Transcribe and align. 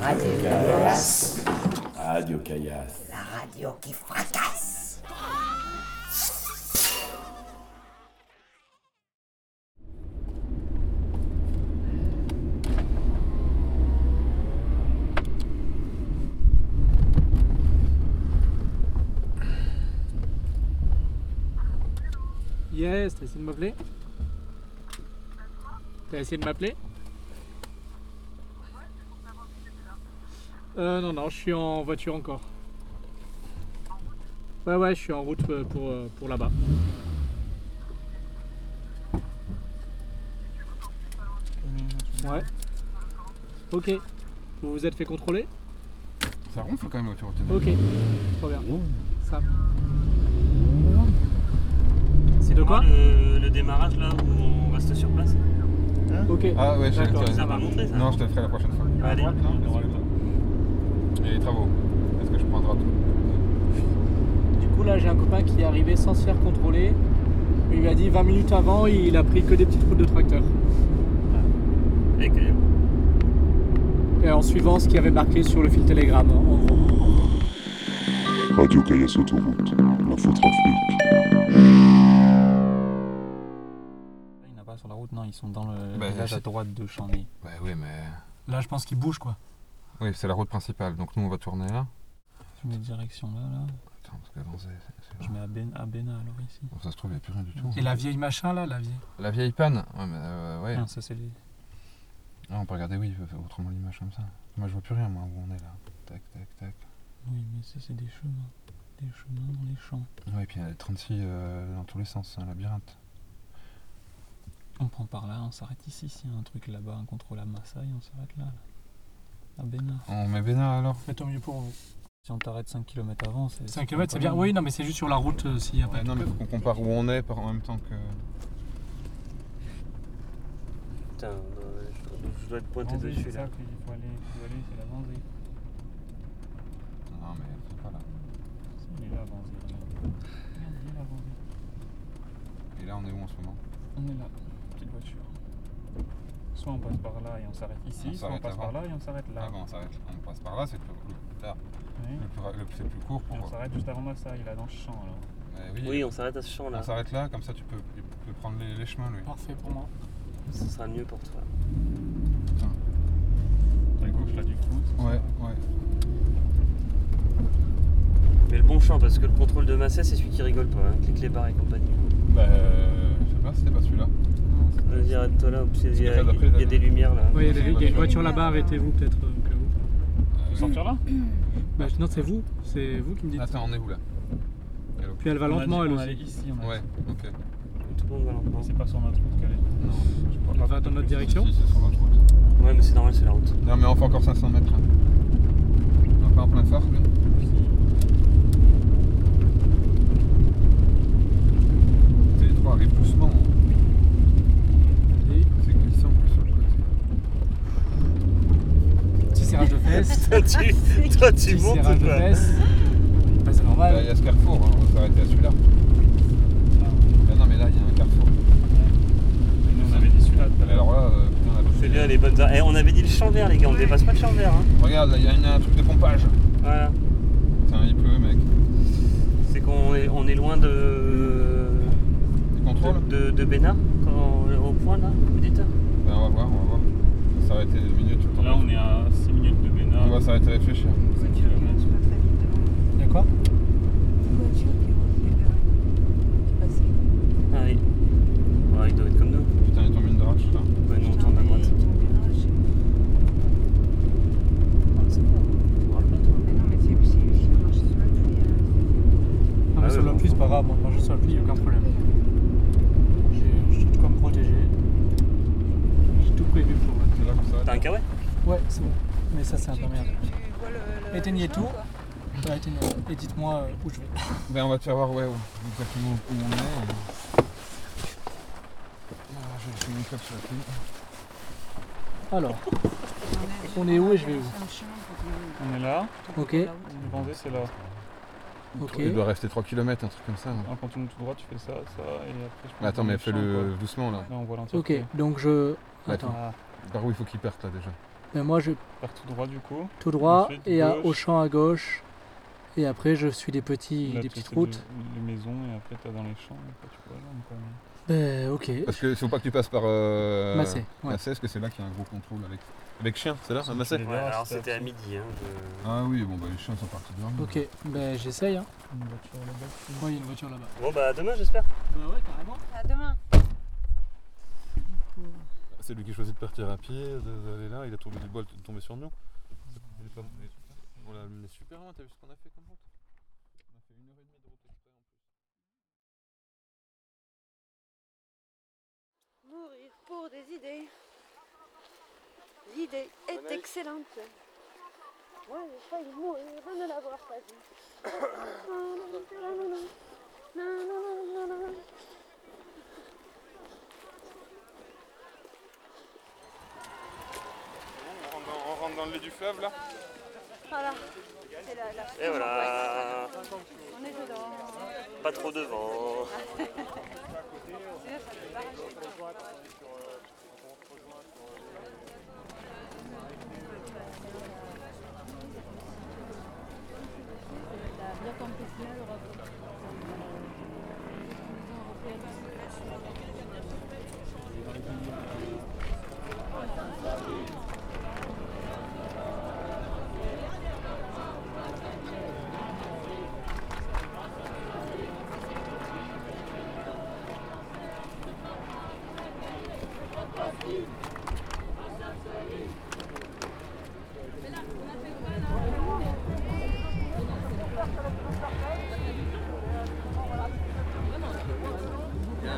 Radio 0.00 0.32
Caillasse. 0.42 1.44
Radio 1.96 2.38
Caillasse. 2.38 3.08
La 3.10 3.22
radio 3.38 3.76
qui 3.80 3.92
fracasse. 3.92 5.00
Yes, 22.72 23.14
t'as 23.14 23.24
essayé 23.24 23.38
de 23.38 23.44
m'appeler? 23.44 23.74
T'as 26.10 26.18
essayé 26.18 26.36
de 26.36 26.44
m'appeler? 26.44 26.76
Euh 30.78 31.00
non 31.00 31.12
non, 31.12 31.28
je 31.30 31.36
suis 31.36 31.52
en 31.52 31.82
voiture 31.82 32.14
encore. 32.14 32.40
Ouais 34.66 34.74
ouais, 34.76 34.94
je 34.94 35.00
suis 35.00 35.12
en 35.12 35.22
route 35.22 35.48
euh, 35.48 35.64
pour, 35.64 35.88
euh, 35.88 36.08
pour 36.16 36.28
là-bas. 36.28 36.50
Ouais. 42.24 42.42
Ok. 43.72 43.90
Vous 44.62 44.72
vous 44.72 44.86
êtes 44.86 44.94
fait 44.94 45.04
contrôler? 45.04 45.46
Ça 46.54 46.62
ronfle 46.62 46.86
quand 46.90 46.98
même 47.02 47.08
autour 47.12 47.32
de 47.32 47.54
Ok. 47.54 47.76
Trop 48.40 48.48
bien. 48.48 48.60
Ça. 49.24 49.40
C'est 52.40 52.54
De 52.54 52.62
quoi? 52.62 52.80
le, 52.82 53.38
le 53.40 53.50
démarrage 53.50 53.96
là 53.98 54.08
où 54.24 54.42
on 54.68 54.72
reste 54.72 54.94
sur 54.94 55.08
place? 55.10 55.34
Ok. 56.28 56.46
Ah 56.56 56.78
ouais, 56.78 56.90
je 56.92 57.02
te- 57.02 57.32
Ça 57.32 57.44
va 57.44 57.58
montrer 57.58 57.86
ça 57.88 57.96
Non, 57.96 58.10
je 58.12 58.18
te 58.18 58.22
le 58.22 58.28
ferai 58.30 58.42
la 58.42 58.48
prochaine 58.48 58.72
fois. 58.72 58.86
Allez. 59.04 59.22
Et 61.26 61.30
les 61.34 61.38
travaux. 61.40 61.66
Est-ce 62.22 62.30
que 62.30 62.38
je 62.38 62.44
prends 62.44 62.58
à 62.58 62.62
droite 62.62 62.78
Du 64.60 64.66
coup, 64.68 64.82
là, 64.84 64.98
j'ai 64.98 65.08
un 65.08 65.16
copain 65.16 65.42
qui 65.42 65.60
est 65.60 65.64
arrivé 65.64 65.96
sans 65.96 66.14
se 66.14 66.24
faire 66.24 66.38
contrôler. 66.40 66.92
Il 67.72 67.80
lui 67.80 67.88
a 67.88 67.94
dit 67.94 68.08
20 68.08 68.22
minutes 68.22 68.52
avant, 68.52 68.86
il 68.86 69.16
a 69.16 69.24
pris 69.24 69.42
que 69.42 69.54
des 69.54 69.66
petites 69.66 69.82
routes 69.88 69.98
de 69.98 70.04
tracteur. 70.04 70.42
Et 72.20 72.28
même. 72.30 72.56
Et 74.24 74.30
en 74.30 74.40
suivant 74.42 74.78
ce 74.78 74.86
qu'il 74.86 74.94
y 74.96 74.98
avait 74.98 75.10
marqué 75.10 75.42
sur 75.42 75.62
le 75.62 75.68
fil 75.68 75.84
télégramme, 75.84 76.30
en 76.30 76.40
gros. 76.40 76.60
Radio 78.56 78.80
Caillasse 78.82 79.16
Autoroute, 79.18 79.74
l'infotrafic. 80.08 80.50
Il 84.46 84.52
n'y 84.52 84.58
en 84.58 84.62
a 84.62 84.64
pas 84.64 84.78
sur 84.78 84.88
la 84.88 84.94
route, 84.94 85.12
non, 85.12 85.24
ils 85.24 85.34
sont 85.34 85.48
dans 85.48 85.64
le 85.64 85.98
Bah, 85.98 86.08
village 86.08 86.32
à 86.32 86.40
droite 86.40 86.72
de 86.72 86.86
Chambly. 86.86 87.26
Bah 87.44 87.50
oui, 87.62 87.72
mais. 87.78 87.86
Là, 88.50 88.60
je 88.62 88.68
pense 88.68 88.84
qu'il 88.86 88.96
bouge, 88.98 89.18
quoi. 89.18 89.36
Oui, 90.00 90.10
c'est 90.14 90.28
la 90.28 90.34
route 90.34 90.48
principale. 90.48 90.96
Donc 90.96 91.16
nous, 91.16 91.24
on 91.24 91.28
va 91.28 91.38
tourner 91.38 91.68
là. 91.68 91.86
Je 92.62 92.68
mets 92.68 92.76
direction 92.78 93.28
là, 93.32 93.40
là. 93.40 93.66
Attends, 94.04 94.18
parce 94.34 94.62
c'est. 94.62 95.24
Je 95.24 95.30
mets 95.30 95.38
à, 95.38 95.46
ben, 95.46 95.72
à 95.74 95.86
Béna 95.86 96.12
alors 96.12 96.40
ici. 96.46 96.60
Bon, 96.64 96.78
ça 96.80 96.90
se 96.90 96.96
trouve, 96.96 97.10
il 97.10 97.14
n'y 97.14 97.18
a 97.18 97.20
plus 97.20 97.32
rien 97.32 97.42
du 97.42 97.52
tout. 97.52 97.70
Et 97.76 97.80
la 97.80 97.94
vieille 97.94 98.16
machin, 98.16 98.52
là, 98.52 98.66
la 98.66 98.78
vieille? 98.78 98.98
La 99.18 99.30
vieille 99.30 99.52
panne 99.52 99.84
Ouais, 99.96 100.06
mais 100.06 100.18
euh, 100.18 100.62
ouais. 100.62 100.86
Ça 100.86 101.00
c'est 101.00 101.14
les. 101.14 101.30
Ah, 102.50 102.60
on 102.60 102.66
peut 102.66 102.74
regarder, 102.74 102.96
oui, 102.96 103.12
autrement 103.44 103.70
l'image 103.70 103.98
comme 103.98 104.12
ça. 104.12 104.22
Moi, 104.56 104.68
je 104.68 104.72
vois 104.72 104.82
plus 104.82 104.94
rien, 104.94 105.08
moi, 105.08 105.24
où 105.24 105.44
on 105.48 105.54
est 105.54 105.60
là. 105.60 105.74
Tac, 106.06 106.22
tac, 106.32 106.56
tac. 106.60 106.74
Oui, 107.28 107.44
mais 107.54 107.62
ça 107.62 107.80
c'est 107.80 107.96
des 107.96 108.08
chemins. 108.08 108.48
Des 109.00 109.10
chemins 109.10 109.52
dans 109.52 109.68
les 109.68 109.76
champs. 109.76 110.06
Ouais, 110.36 110.44
et 110.44 110.46
puis 110.46 110.60
il 110.60 110.66
y 110.66 110.70
a 110.70 110.74
36 110.74 111.18
euh, 111.20 111.74
dans 111.74 111.84
tous 111.84 111.98
les 111.98 112.04
sens, 112.04 112.32
c'est 112.34 112.40
un 112.40 112.46
labyrinthe. 112.46 112.96
On 114.78 114.86
prend 114.86 115.06
par 115.06 115.26
là, 115.26 115.40
on 115.42 115.50
s'arrête 115.50 115.84
ici. 115.86 116.08
S'il 116.08 116.30
y 116.30 116.34
a 116.34 116.38
un 116.38 116.42
truc 116.42 116.66
là-bas, 116.68 116.94
un 116.94 117.04
contrôle 117.04 117.38
à 117.40 117.44
Massaï, 117.44 117.88
on 117.96 118.00
s'arrête 118.00 118.36
là, 118.36 118.44
là. 118.44 118.52
À 119.58 119.62
Béna. 119.64 119.94
On 120.08 120.28
met 120.28 120.42
Bénin 120.42 120.78
alors 120.80 120.96
Mais 121.08 121.14
tant 121.14 121.26
mieux 121.26 121.40
pour 121.40 121.54
vous. 121.54 121.72
Si 122.22 122.32
on 122.32 122.38
t'arrête 122.38 122.68
5 122.68 122.84
km 122.84 123.28
avant, 123.28 123.48
c'est. 123.48 123.68
5 123.68 123.86
km, 123.86 124.12
c'est 124.12 124.18
bien. 124.18 124.34
Oui, 124.34 124.52
non, 124.52 124.60
mais 124.60 124.70
c'est 124.70 124.84
juste 124.84 124.96
sur 124.96 125.08
la 125.08 125.16
route 125.16 125.46
euh, 125.46 125.58
s'il 125.58 125.78
y 125.78 125.82
a 125.82 125.86
pas 125.86 125.94
Ouais, 125.98 126.02
de 126.02 126.08
Non, 126.08 126.14
mais 126.16 126.24
faut 126.24 126.32
qu'on 126.34 126.46
compare 126.46 126.80
où 126.80 126.86
on 126.88 127.08
est 127.08 127.22
par 127.22 127.38
en 127.38 127.52
même 127.52 127.62
temps 127.62 127.78
que. 127.78 127.94
Putain, 131.14 131.28
euh, 131.28 131.38
je, 131.94 132.02
dois, 132.10 132.18
je 132.42 132.48
dois 132.48 132.58
être 132.58 132.66
pointé 132.66 132.94
Vanzé, 132.94 133.08
dessus 133.10 133.22
c'est 133.22 133.32
là. 133.38 133.44
ça 133.44 133.48
qu'il 133.56 133.64
faut 133.86 133.92
aller, 133.92 134.02
faut 134.34 134.44
aller, 134.44 134.60
c'est 134.70 134.76
la 134.78 134.84
Vanzée. 134.84 135.20
Non, 137.22 137.34
mais 137.38 137.44
c'est 137.70 137.82
pas 137.82 137.90
là. 137.92 137.98
Si, 138.78 138.86
il 138.98 139.04
est 139.06 139.16
là, 139.16 139.22
Vanzée. 139.22 139.56
Regarde, 139.62 140.74
il 140.84 140.90
est 140.90 140.94
là, 140.94 141.04
Vanzée. 141.08 142.82
Et 142.82 142.86
là, 142.86 142.98
on 142.98 143.04
est 143.06 143.12
où 143.12 143.22
en 143.24 143.28
ce 143.28 143.36
moment? 143.40 143.56
On 143.96 144.02
est 144.02 144.18
là, 144.18 144.26
petite 144.74 144.90
voiture. 144.90 145.22
Soit 146.66 146.74
on 146.74 146.78
passe 146.78 146.96
par 146.96 147.12
là 147.22 147.38
et 147.38 147.44
on 147.48 147.52
s'arrête 147.54 147.76
On 147.86 147.88
ici, 147.88 148.16
soit 148.16 148.28
on 148.28 148.38
passe 148.40 148.52
avant. 148.54 148.62
par 148.64 148.72
là 148.72 148.80
et 148.90 148.92
on 148.92 148.98
s'arrête 148.98 149.24
là. 149.32 149.42
Ah, 149.46 149.50
bon, 149.52 149.58
on 149.62 149.66
s'arrête. 149.68 150.00
On 150.10 150.26
passe 150.26 150.40
par 150.40 150.56
là, 150.56 150.66
c'est 150.66 150.78
le 150.78 150.82
plus, 150.82 151.14
le- 151.14 151.46
là, 151.46 151.54
Oui. 152.02 152.16
le 152.20 152.26
plus, 152.26 152.40
ra- 152.40 152.50
le- 152.50 152.66
c'est 152.76 152.82
le 152.82 152.88
plus 152.88 152.98
court 153.06 153.22
Et 153.22 153.36
pour. 153.38 153.46
on 153.46 153.48
s'arrête 153.48 153.72
juste 153.72 153.88
avant 153.88 154.00
Massaï, 154.00 154.42
là, 154.44 154.54
dans 154.56 154.64
le 154.64 154.70
champ. 154.70 154.90
Alors. 154.90 155.14
Ouais, 155.74 155.80
oui, 155.80 155.82
Oui, 155.88 156.04
on 156.04 156.10
s'arrête 156.10 156.36
à 156.36 156.42
ce 156.42 156.50
champ 156.50 156.68
là. 156.68 156.78
on 156.80 156.82
s'arrête 156.82 157.12
là, 157.12 157.28
comme 157.28 157.42
ça 157.42 157.52
tu 157.54 157.62
peux, 157.62 157.76
tu 157.94 158.02
peux 158.26 158.32
prendre 158.32 158.56
les, 158.58 158.74
les 158.74 158.84
chemins, 158.84 159.08
lui. 159.14 159.22
Parfait 159.22 159.54
pour 159.62 159.70
moi. 159.70 159.86
Ce 160.50 160.64
sera 160.66 160.88
mieux 160.88 161.04
pour 161.04 161.20
toi. 161.20 161.40
À 164.04 164.08
gauche, 164.08 164.34
là, 164.34 164.42
du 164.42 164.56
coup. 164.56 164.82
Ouais, 165.06 165.20
ouais. 165.46 165.54
Mais 168.50 168.56
le 168.58 168.62
bon 168.64 168.80
champ, 168.80 168.98
parce 168.98 169.20
que 169.20 169.26
le 169.26 169.32
contrôle 169.38 169.66
de 169.66 169.76
Massé, 169.76 170.02
c'est 170.02 170.16
celui 170.16 170.30
qui 170.30 170.42
rigole 170.42 170.66
pas, 170.66 170.78
hein, 170.80 170.94
avec 170.96 171.06
les 171.06 171.12
clés 171.14 171.28
barres 171.28 171.46
et 171.46 171.52
compagnie. 171.52 171.90
Bah, 172.30 172.42
euh, 172.42 173.12
je 173.24 173.36
sais 173.36 173.42
pas, 173.42 173.54
c'était 173.54 173.70
pas 173.70 173.82
celui-là. 173.82 174.06
Vas-y, 174.90 175.14
arrête-toi 175.14 175.50
là, 175.50 175.58
parce 175.66 175.80
qu'il 175.80 176.02
y, 176.02 176.08
a- 176.08 176.22
il 176.22 176.60
y 176.60 176.62
a 176.62 176.66
des 176.66 176.78
lumières 176.78 177.14
là. 177.14 177.22
Oui, 177.34 177.42
il 177.42 177.46
y 177.48 177.50
a 177.50 177.52
des- 177.52 177.70
il 177.72 177.80
y 177.82 177.84
a 177.84 177.88
une 177.88 177.94
voiture. 177.94 178.22
là-bas, 178.22 178.46
arrêtez-vous 178.48 178.90
peut-être. 178.92 179.16
euh, 179.22 179.26
au 179.26 179.48
cas 179.48 179.54
où. 180.52 180.56
Sortir 180.56 180.84
là 180.84 180.96
Bah, 181.78 181.86
non, 181.98 182.06
c'est 182.08 182.22
vous. 182.22 182.42
C'est 182.62 182.98
vous 183.00 183.14
qui 183.14 183.26
me 183.26 183.32
dites. 183.32 183.40
Attends, 183.40 183.66
on 183.68 183.72
est 183.72 183.78
où 183.78 183.88
là 183.88 183.96
Puis 185.18 185.28
elle 185.30 185.38
va 185.38 185.48
lentement, 185.48 185.84
elle 185.84 185.92
on 185.92 185.96
aussi. 185.96 186.12
ici, 186.22 186.42
on 186.58 186.64
a 186.64 186.68
Ouais, 186.68 186.80
ok. 187.10 187.30
Tout 187.98 188.04
le 188.08 188.14
monde 188.16 188.24
va 188.26 188.32
lentement. 188.32 188.60
C'est 188.62 188.72
pas 188.76 188.86
sur 188.86 189.00
notre 189.00 189.16
route 189.18 189.40
qu'elle 189.40 189.50
est. 189.50 189.86
Non, 189.86 189.92
je 190.32 190.38
crois 190.38 190.54
On 190.58 190.66
va 190.66 190.80
dans 190.80 190.90
notre 190.90 191.06
direction. 191.08 191.44
Si, 191.46 191.52
c'est 191.54 191.66
sur 191.66 191.80
notre 191.80 191.98
route. 191.98 192.10
Ouais, 192.64 192.72
mais 192.74 192.82
c'est 192.82 192.94
normal, 192.94 193.14
c'est 193.14 193.24
la 193.24 193.30
route. 193.32 193.54
Non, 193.66 193.76
mais 193.76 193.84
on 193.86 193.94
fait 193.94 194.04
encore 194.04 194.22
500 194.24 194.48
mètres 194.50 194.70
là. 194.72 194.78
On 196.24 196.28
va 196.28 196.34
pas 196.34 196.42
en 196.42 196.48
plein 196.48 196.64
phare, 196.64 196.82
lui 196.90 196.98
Les 202.40 202.54
trois 202.54 202.72
arrivent 202.74 202.94
doucement. 202.94 203.30
Et 205.32 205.42
C'est 205.64 205.72
glissant 205.78 206.08
en 206.08 206.20
plus 206.20 206.30
sur 206.32 206.42
le 206.44 206.50
côté. 206.52 206.66
Petit 209.30 209.44
serrage 209.44 209.68
tu, 210.30 211.18
toi, 211.18 211.32
tu 211.32 211.54
Petit 211.56 211.62
montes 211.62 211.74
serrage 211.76 211.96
ou 211.96 212.04
de 212.04 212.06
fesses. 212.10 212.52
Bah, 213.44 213.50
c'est 213.52 213.58
Là, 213.58 213.62
il 213.62 213.66
normal. 213.68 214.04
y 214.04 214.08
a 214.08 214.16
ce 214.16 214.22
carrefour, 214.22 214.60
hein, 214.64 214.70
on 214.76 214.84
va 214.84 214.92
s'arrêter 215.00 215.20
à 215.20 215.24
celui-là. 215.24 215.50
Ah 217.30 217.34
non, 217.38 217.44
mais 217.48 217.56
là, 217.56 217.66
il 217.68 217.74
y 217.76 217.78
a 217.78 217.82
un 217.88 217.94
carrefour. 217.96 218.26
Nous, 218.26 219.84
on 219.92 219.96
avait 219.96 220.08
dit 220.08 220.22
celui-là 220.24 220.44
tout 220.46 220.62
à 220.62 220.66
Mais 220.66 220.74
l'heure. 220.74 220.82
alors 220.82 220.92
là, 220.92 221.02
euh, 221.16 221.28
putain, 221.28 221.62
la 221.62 221.70
C'est 221.80 221.88
bien 221.88 222.06
les 222.06 222.18
bonnes 222.18 222.40
heures. 222.40 222.50
Eh, 222.54 222.60
on 222.62 222.74
avait 222.74 222.92
dit 222.92 223.02
le 223.02 223.08
champ 223.08 223.30
vert, 223.30 223.48
les 223.48 223.56
gars, 223.58 223.68
on 223.70 223.74
dépasse 223.74 224.02
pas 224.02 224.12
le 224.12 224.18
champ 224.18 224.32
vert. 224.32 224.52
Hein. 224.52 224.64
Regarde, 224.82 225.10
là, 225.10 225.16
il 225.18 225.24
y 225.24 225.28
a 225.28 225.32
une- 225.34 225.44
un 225.44 225.60
truc 225.60 225.74
de 225.76 225.82
pompage. 225.82 226.20
Voilà. 226.62 226.90
Putain, 227.66 227.78
il 227.86 227.94
pleut, 227.94 228.18
mec. 228.18 228.36
C'est 229.52 229.60
qu'on 229.60 229.94
est, 229.94 230.08
on 230.08 230.26
est 230.26 230.34
loin 230.34 230.56
de. 230.56 231.68
Tu 232.56 232.62
contrôles 232.62 233.06
de, 233.08 233.26
de, 233.26 233.30
de 233.30 233.44
Bénard, 233.44 233.76
quand, 234.04 234.46
au 234.68 234.72
point 234.72 234.96
là, 234.98 235.10
vous 235.32 235.40
dites 235.40 235.54
Ben, 235.56 236.12
on 236.16 236.20
va 236.22 236.28
voir, 236.28 236.46
on 236.46 236.56
va 236.56 236.64
voir. 236.68 236.80
On 237.48 237.54
va 237.54 237.54
s'arrêter 237.54 237.78
deux 237.80 237.94
minutes. 237.94 238.22
le 238.22 238.28
temps 238.36 238.42
Là, 238.42 238.56
on 238.60 238.68
est 238.68 238.74
à 238.74 239.04
6 239.12 239.32
minutes 239.32 239.62
de 239.62 239.68
Bénin. 239.68 239.96
On 240.04 240.10
va 240.10 240.20
s'arrêter 240.20 240.50
réfléchir. 240.50 240.88
5 241.20 241.32
km. 241.32 241.52
Il 242.94 243.00
y 243.00 243.02
a 243.04 243.06
quoi. 243.06 243.24
Ah 247.54 247.58
oui. 247.64 247.78
Ouais, 248.78 248.88
il 248.88 248.94
doit 248.96 249.06
être 249.06 249.18
comme 249.18 249.30
nous. 249.30 249.44
Putain, 249.64 249.82
il 249.88 249.92
tombe 249.94 250.06
une 250.06 250.16
drache 250.16 250.42
là. 250.52 250.60
Ouais, 250.90 250.98
nous 251.00 251.08
on 251.12 251.16
tourne 251.16 251.38
à 251.38 251.42
droite. 251.42 251.70
Ah, 254.98 255.02
c'est 255.08 255.20
bon. 255.22 255.28
On 255.88 255.92
parle 255.92 256.04
pas, 256.04 256.16
toi. 256.16 256.34
Mais 256.44 256.80
sur 256.82 256.90
la 257.98 258.04
pluie. 258.06 258.26
Non, 259.74 259.82
mais 259.82 259.90
sur 259.90 259.98
ouais, 260.00 260.04
la 260.06 260.12
bon. 260.12 260.18
pluie, 260.18 260.28
c'est 260.28 260.36
pas 260.38 260.46
grave. 260.46 260.66
Moi, 260.66 260.76
marcher 260.82 261.00
sur 261.00 261.12
la 261.12 261.18
pluie, 261.18 261.32
il 261.32 261.34
n'y 261.34 261.40
a 261.40 261.42
aucun 261.44 261.54
problème. 261.62 261.82
J'ai- 263.32 263.40
Je 263.70 263.76
suis 263.78 263.86
tout 263.86 264.00
comme 264.00 264.14
protégé. 264.14 264.50
J'ai 266.26 266.32
tout 266.34 266.44
prévu 266.44 266.74
pour. 266.74 266.94
C'est 267.18 267.24
là 267.24 267.32
qu'on 267.32 267.42
T'as 267.50 267.60
un 267.62 267.64
s'arrête. 267.64 267.80
kawaii 267.82 268.02
Ouais, 268.46 268.58
c'est 268.68 268.82
bon. 268.82 268.88
Mais 269.32 269.34
ça, 269.46 269.56
c'est 269.58 269.72
tu 269.72 269.80
vois 270.60 270.70
le- 270.70 271.10
le- 271.12 271.16
Éteignez 271.16 271.46
le 271.46 271.52
tout. 271.54 271.60
Ouais, 272.48 272.56
éteignez. 272.56 272.78
Et 273.10 273.14
dites-moi 273.14 273.54
euh, 273.54 273.70
où 273.84 273.90
je 273.90 274.00
vais. 274.00 274.06
Ben, 274.50 274.64
on 274.64 274.68
va 274.68 274.78
te 274.78 274.84
faire 274.84 274.96
voir, 274.96 275.10
ouais, 275.10 275.24
où- 275.24 275.68
exactement 275.70 276.10
où 276.30 276.34
on 276.34 276.52
est. 276.52 276.54
et- 276.54 277.42
Ah, 279.38 279.58
je 279.60 279.86
vais 279.92 280.02
club 280.04 280.20
sur 280.20 280.34
la 280.34 280.40
pluie. 280.40 280.58
Alors, 282.32 282.56
On 283.78 283.88
est 283.88 283.98
où 283.98 284.12
et 284.12 284.16
je 284.16 284.26
vais 284.26 284.34
où 284.34 284.38
un 284.38 285.70
On 285.72 285.76
est 285.76 285.80
là. 285.80 286.06
Ok. 286.36 286.50
route. 286.52 286.68
Vendée, 287.12 287.34
c'est 287.34 287.50
là. 287.50 287.60
ok. 288.80 288.94
Il 288.98 289.14
doit 289.14 289.24
rester 289.26 289.48
3 289.48 289.62
km, 289.62 290.04
un 290.04 290.08
truc 290.08 290.26
comme 290.26 290.36
ça. 290.36 290.50
ouais. 290.50 290.56
On 290.70 290.76
continue 290.76 291.06
tout 291.06 291.18
droit, 291.22 291.34
tu 291.36 291.44
fais 291.48 291.58
ça, 291.58 291.72
ça, 291.96 292.02
et 292.02 292.30
après 292.30 292.68
je 292.68 292.72
Mais 292.80 292.86
attends, 292.88 293.04
mais 293.04 293.16
fais 293.18 293.30
fais-le 293.32 293.74
doucement 293.78 294.10
là. 294.10 294.18
Là, 294.18 294.24
on 294.36 294.44
voit 294.44 294.56
l'entièreté. 294.56 295.02
Ok, 295.10 295.16
donc 295.16 295.38
je. 295.38 295.74
Bah, 296.06 296.14
Attends. 296.14 296.34
Ah, 296.36 296.52
Par 296.92 297.04
où 297.04 297.10
il 297.10 297.14
faut 297.14 297.24
qu'il 297.24 297.40
parte 297.40 297.62
là 297.64 297.70
déjà 297.70 297.90
Mais 298.36 298.42
moi, 298.42 298.60
je 298.60 298.72
Par 299.00 299.08
tout 299.14 299.26
droit 299.32 299.46
du 299.46 299.58
coup. 299.60 299.88
tout 299.98 300.10
droit 300.10 300.42
Ensuite, 300.44 300.60
et 300.66 300.82
à, 300.82 300.90
gauche. 300.90 301.04
au 301.04 301.12
champ 301.14 301.40
à 301.40 301.48
gauche. 301.48 302.02
Et 302.76 302.84
après, 302.84 303.16
je 303.16 303.28
suis 303.28 303.50
des, 303.50 303.62
petits, 303.62 304.12
Là, 304.12 304.20
des 304.20 304.28
petites 304.28 304.48
routes. 304.48 304.78
Les, 305.14 305.20
les 305.20 305.32
maisons 305.32 305.54
et 305.72 305.74
après 305.76 305.96
t'as 306.02 306.10
dans 306.10 306.22
les 306.22 306.34
champs. 306.46 306.54
Et 306.54 306.70
après, 306.70 306.88
tu 306.92 306.98
rejoindre, 307.08 307.42
quoi. 307.48 307.56
Ben, 308.08 308.50
ok. 308.50 308.70
Parce 308.84 308.98
que 308.98 309.14
faut 309.14 309.28
pas 309.28 309.38
que 309.38 309.44
tu 309.44 309.50
passes 309.50 309.68
par. 309.68 309.80
Euh... 309.86 310.54
Massé, 310.54 310.84
ouais. 311.02 311.12
Massé, 311.12 311.30
parce 311.30 311.40
que 311.40 311.48
c'est 311.48 311.60
là 311.60 311.70
qu'il 311.70 311.82
y 311.82 311.88
a 311.88 311.90
un 311.90 311.94
gros 311.94 312.04
contrôle 312.04 312.40
avec. 312.46 312.60
Avec 313.00 313.16
chien, 313.16 313.36
c'est 313.42 313.54
là, 313.54 313.62
à 313.66 313.74
Massé 313.74 313.96
Ouais, 313.96 314.16
alors 314.16 314.46
c'était 314.46 314.72
à 314.72 314.80
midi. 314.80 315.16
Hein, 315.16 315.22
je- 315.40 315.88
Ah 315.88 316.02
oui, 316.08 316.22
bon 316.22 316.36
bah 316.36 316.46
les 316.50 316.56
chiens 316.56 316.74
sont 316.76 316.86
partis 316.86 317.12
dormir. 317.18 317.42
Ok, 317.42 317.58
ben 317.86 318.18
j'essaye. 318.18 318.56
Hein. 318.56 318.64
Une 318.94 319.00
voiture 319.06 319.40
là-bas. 319.40 320.00
Moi, 320.00 320.10
il 320.10 320.12
y 320.12 320.16
a 320.16 320.18
une 320.20 320.24
voiture 320.26 320.48
là-bas. 320.50 320.66
Bon 320.80 320.92
bah 320.92 321.12
demain 321.14 321.32
j'espère. 321.36 321.62
Bah 321.62 322.00
ouais, 322.08 322.22
carrément. 322.26 322.56
À 322.74 322.86
demain. 322.86 323.16
C'est 325.86 325.94
lui 325.94 326.02
qui 326.02 326.12
choisit 326.12 326.34
de 326.34 326.40
partir 326.40 326.68
à 326.68 326.76
pied, 326.76 327.00
d'aller 327.20 327.68
là, 327.68 327.86
il 327.86 327.94
a 327.94 327.96
trouvé 327.96 328.18
du 328.18 328.26
bol 328.26 328.44
de 328.44 328.60
tomber 328.64 328.80
sur 328.80 328.96
est 330.04 330.10
pas- 330.16 330.24
On 331.06 331.12
l'a 331.12 331.22
amené 331.22 331.46
super 331.46 331.78
loin, 331.78 331.92
t'as 331.96 332.02
vu 332.02 332.08
ce 332.08 332.14
qu'on 332.16 332.28
a 332.28 332.34
fait 332.34 332.50
comme 332.50 332.64
route 332.68 332.80
On 333.70 333.78
a 333.78 333.80
fait 333.86 333.94
une 333.96 334.08
heure 334.10 334.18
et 334.18 334.24
demie 334.24 334.40
de 334.42 334.48
route 334.48 334.48
exprès 334.48 334.68
en 334.68 334.74
plus. 334.82 334.90
Mourir 339.48 339.92
pour 340.08 340.28
des 340.28 340.56
idées. 340.56 340.88
L'idée 342.74 343.08
est 343.28 343.52
excellente. 343.52 344.18
Moi, 345.48 345.60
j'ai 345.70 345.78
failli 345.88 346.10
mourir 346.16 346.44
de 346.66 346.82
ne 346.82 346.88
l'avoir 346.88 347.18
pas 347.28 347.38
vue. 347.38 347.54
Dans, 358.96 359.04
le 359.04 359.12
lit 359.12 359.20
du 359.20 359.30
fleuve 359.30 359.60
là 359.60 359.70
Voilà. 360.68 360.92
C'est 361.66 361.74
la, 361.74 361.84
la 361.92 362.26
Et 362.26 362.28
voilà. 362.30 363.28
On 363.98 364.04
est 364.04 364.10
dedans. 364.10 364.50
Pas 365.22 365.32
trop 365.32 365.50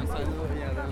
sahnede 0.09 0.55
bir 0.55 0.61
yerden. 0.61 0.91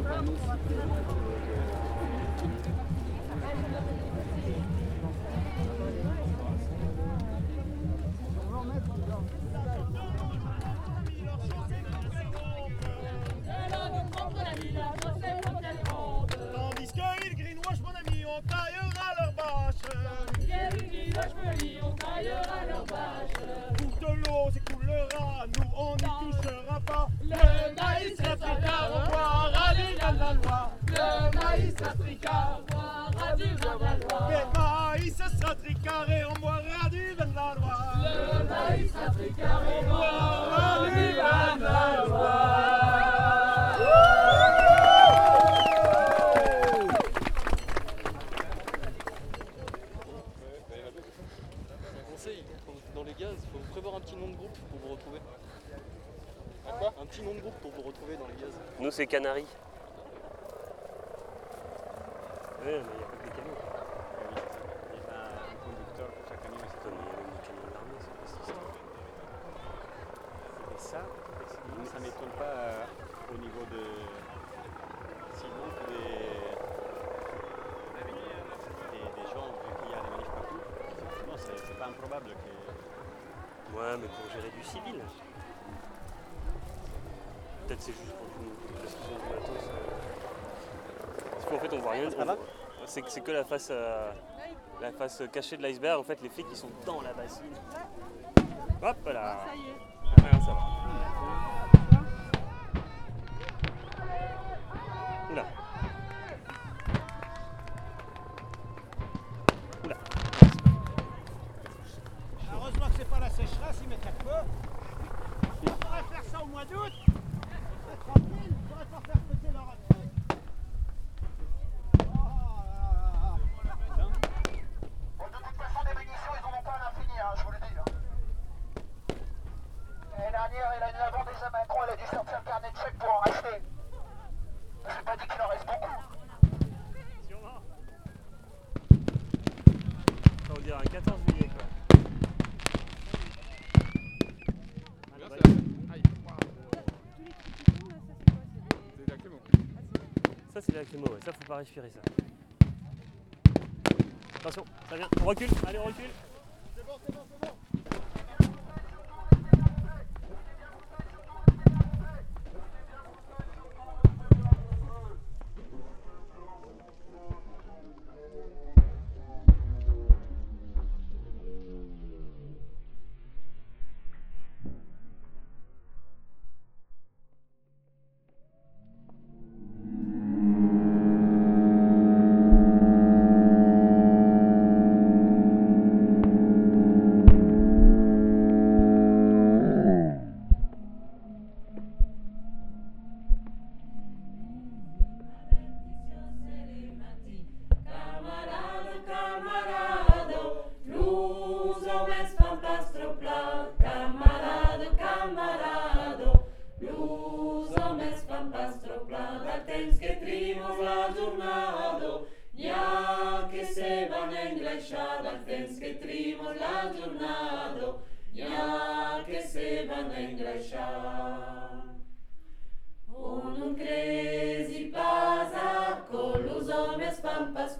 Le 31.56 31.62
maïs 31.62 31.75
africain, 31.82 32.58
on 32.58 32.62
boira 32.70 33.37
du 33.37 33.44
Valois. 33.55 34.29
Le 34.29 34.58
maïs 34.58 35.17
sera 35.17 35.55
tricaré, 35.55 36.25
on 36.25 36.35
boira 36.38 36.91
du 36.91 37.14
Valois. 37.14 37.55
Le 38.03 38.44
maïs 38.44 38.93
africain, 38.94 39.61
on 39.67 39.85
boira 39.87 40.87
du 40.91 41.12
Valois. 41.17 42.56
conseil, 52.11 52.44
dans 52.94 53.05
les 53.05 53.14
gaz, 53.14 53.35
il 53.35 53.50
faut 53.50 53.58
prévoir 53.73 53.94
un 53.97 54.00
petit 54.00 54.17
nom 54.17 54.29
de 54.29 54.37
groupe 54.37 54.58
pour 54.70 54.79
vous 54.81 54.88
retrouver. 54.94 55.20
quoi? 56.79 56.94
Un 57.00 57.06
petit 57.06 57.23
nom 57.23 57.35
de 57.35 57.41
groupe 57.41 57.55
pour 57.62 57.70
vous 57.73 57.82
retrouver 57.82 58.17
dans 58.17 58.26
les 58.26 58.35
gaz. 58.35 58.53
Nous 58.79 58.91
c'est 58.91 59.06
Canary. 59.06 59.47
Mais 62.67 62.83
il 62.83 62.99
n'y 62.99 63.05
a 63.05 63.07
pas 63.07 63.15
que 63.15 63.23
les 63.23 63.31
camions. 63.31 63.55
Il 64.91 64.99
y 64.99 65.07
a 65.07 65.23
un 65.23 65.55
conducteur 65.63 66.09
pour 66.11 66.27
chaque 66.27 66.43
camion. 66.43 66.59
Mais 66.59 66.67
il 66.67 67.07
y 67.07 67.15
a 67.15 67.15
même 67.15 67.31
des 67.31 67.47
camions 67.47 67.63
de 67.63 67.71
l'armée, 67.79 68.01
c'est 68.03 68.11
pas. 68.11 68.75
Et 70.75 70.79
ça, 70.83 70.99
ça 71.87 71.99
m'étonne 72.01 72.35
pas 72.35 72.91
au 73.31 73.39
niveau 73.39 73.63
de. 73.71 73.83
Sinon, 75.39 75.71
que 75.79 75.85
des. 75.95 76.27
Des, 78.91 78.99
des 79.15 79.27
gens, 79.31 79.47
vu 79.63 79.71
qu'il 79.79 79.91
y 79.91 79.95
a 79.95 80.03
des 80.03 80.11
manifs 80.11 80.35
partout, 80.35 80.59
effectivement, 80.91 81.39
c'est 81.39 81.55
c'est 81.71 81.79
pas 81.79 81.87
improbable 81.87 82.31
que. 82.35 82.51
Ouais, 83.79 83.95
mais 83.95 84.09
pour 84.11 84.27
gérer 84.35 84.51
du 84.51 84.65
civil. 84.65 84.99
Peut-être 87.69 87.81
c'est 87.81 87.93
juste 87.93 88.15
pour 88.19 88.27
tout 88.27 88.51
parce 88.75 88.95
qu'ils 88.95 89.15
ont 89.15 89.19
du 89.23 89.29
matos. 89.31 89.71
euh. 89.71 89.87
Parce 91.31 91.45
qu'en 91.47 91.59
fait, 91.59 91.73
on 91.77 91.79
voit 91.79 91.93
rien. 91.93 92.11
Ça 92.11 92.25
va? 92.25 92.37
C'est 92.87 93.21
que- 93.23 93.31
la 93.33 93.44
face, 93.44 93.69
euh, 93.71 94.10
la 94.81 94.93
face 94.93 95.22
cachée 95.32 95.56
de 95.56 95.63
l'iceberg. 95.63 96.01
En 96.01 96.03
fait, 96.03 96.20
les 96.22 96.29
flics 96.29 96.46
ils 96.51 96.56
sont 96.56 96.70
dans 96.84 97.01
la 97.03 97.13
bassine. 97.13 97.43
Hop 98.82 98.96
là. 99.06 99.39
Ça 99.46 99.55
y 99.55 99.60
est. 99.60 100.22
Ouais, 100.22 100.41
ça 100.41 100.53
va. 100.53 100.56
Oula. 105.31 105.44
Oula. 109.84 109.96
Heureusement 112.55 112.87
que 112.89 112.94
c'est 112.99 113.05
pas 113.10 113.19
la 113.20 113.31
sécheresse, 113.31 113.79
ils 113.82 113.89
mettent 113.89 114.06
à 114.06 114.13
feu. 114.25 114.46
On 115.67 115.70
pourrait 115.70 116.03
faire 116.10 116.25
ça 116.25 116.43
au 116.43 116.46
mois 116.46 116.65
d'août. 116.65 116.93
Tranquille, 118.06 118.53
on 118.53 118.69
pourrait 118.72 118.84
pas 118.87 119.01
faire 119.06 119.20
péter 119.22 119.53
leur 119.53 119.67
truc. 119.67 120.10
Oh 122.01 122.05
là 123.65 123.75
là 123.89 123.96
là. 123.96 124.05
De 124.06 125.49
toute 125.49 125.56
façon, 125.56 125.81
des 125.84 125.94
munitions, 125.99 126.34
ils 126.39 126.44
en 126.44 126.58
ont 126.58 126.63
pas 126.63 126.72
à 126.72 126.79
l'infini, 126.93 127.17
hein, 127.19 127.32
je 127.37 127.43
vous 127.44 127.51
le 127.53 127.58
dis. 127.58 127.77
Hein. 127.79 127.84
L'année 130.19 130.31
dernière 130.31 130.70
et 130.77 130.81
l'année 130.81 131.05
avant, 131.06 131.25
déjà 131.25 131.51
Macron, 131.51 131.79
elle 131.84 131.93
a 131.93 131.96
dû 131.96 132.05
sortir 132.05 132.39
le 132.39 132.44
carnet 132.49 132.70
de 132.70 132.77
chèques 132.77 132.99
pour 132.99 133.10
en 133.10 133.19
racheter. 133.20 133.63
J'ai 134.89 135.05
pas 135.05 135.17
dit 135.17 135.27
qu'il 135.27 135.41
en 135.43 135.49
reste 135.49 135.67
beaucoup. 135.67 135.96
Ça 140.46 140.53
veut 140.55 140.63
dire 140.63 140.77
un 140.79 140.84
14 140.84 141.20
juillet 141.29 141.49
quoi. 141.49 141.65
Bien, 145.19 145.29
bah, 145.29 145.37
c'est- 145.44 145.93
Aïe, 145.93 146.03
waouh. 146.25 146.37
C'est 148.96 149.10
la 149.10 149.17
Clément. 149.17 149.43
C'est 150.77 150.83
lacrymo, 150.83 151.06
ouais. 151.06 151.21
ça 151.25 151.33
faut 151.33 151.49
pas 151.49 151.56
respirer 151.56 151.91
ça. 151.91 152.01
Attention, 154.35 154.65
ça 154.91 154.97
vient, 154.97 155.09
on 155.23 155.25
recule, 155.25 155.49
allez 155.67 155.79
on 155.79 155.85
recule. 155.85 156.11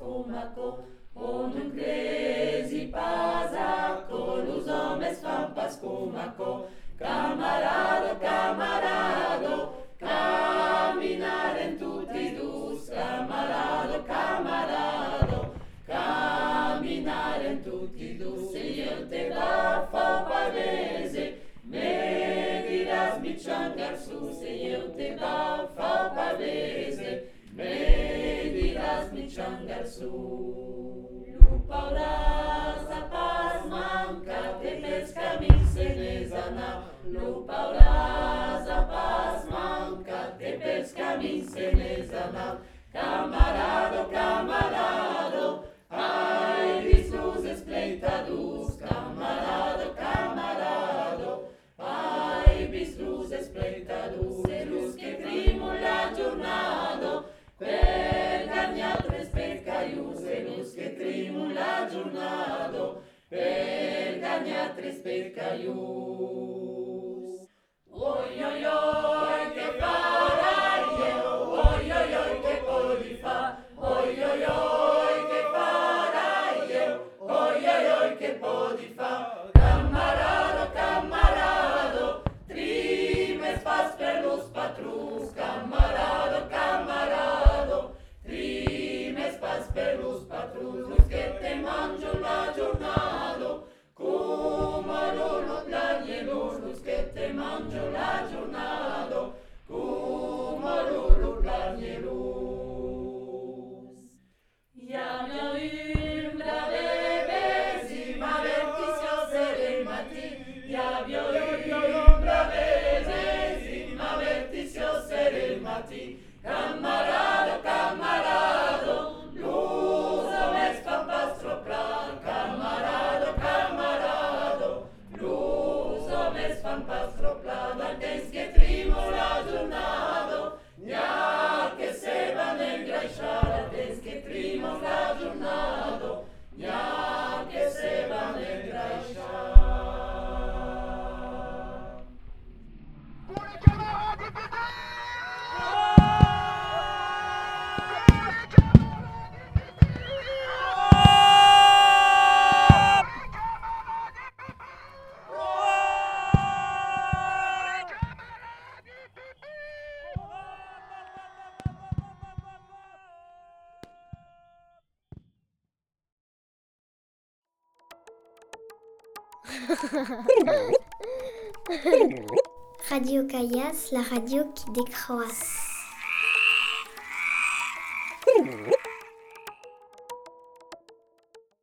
Macó. 0.07 0.79
On 1.15 1.49
ne 1.49 1.71
crezi 1.71 2.87
pas 2.87 3.51
à 3.57 4.05
nous 4.09 4.69
hommes 4.69 5.15
fan 5.23 5.53
pas 5.55 5.81
Macó. 6.13 6.67
Camarado, 6.99 8.19
camarado, 8.21 9.73
caminar 9.99 11.57
en 11.59 11.79
tout 11.79 12.09
idus. 12.15 12.89
Camarado, 12.89 14.05
camarado, 14.05 15.55
caminar 15.87 17.45
en 17.45 17.63
tout 17.63 17.91
idus. 17.97 18.53
Se 18.53 18.65
io 18.79 19.09
te 19.11 19.29
la 19.31 19.89
fa 19.91 20.27
panese, 20.29 21.25
me 21.65 22.65
diras 22.69 23.21
mi 23.21 23.37
chan 23.37 23.75
garçon. 23.77 24.33
Se 24.33 24.53
io 24.69 24.83
te 24.97 25.17
la 25.17 25.69
fa 25.77 26.13
panese. 26.15 26.56
So. 29.99 30.56
radio 172.91 173.27
Caillasse, 173.27 173.93
la 173.93 174.03
radio 174.03 174.45
qui 174.55 174.71
décroisse. 174.73 175.56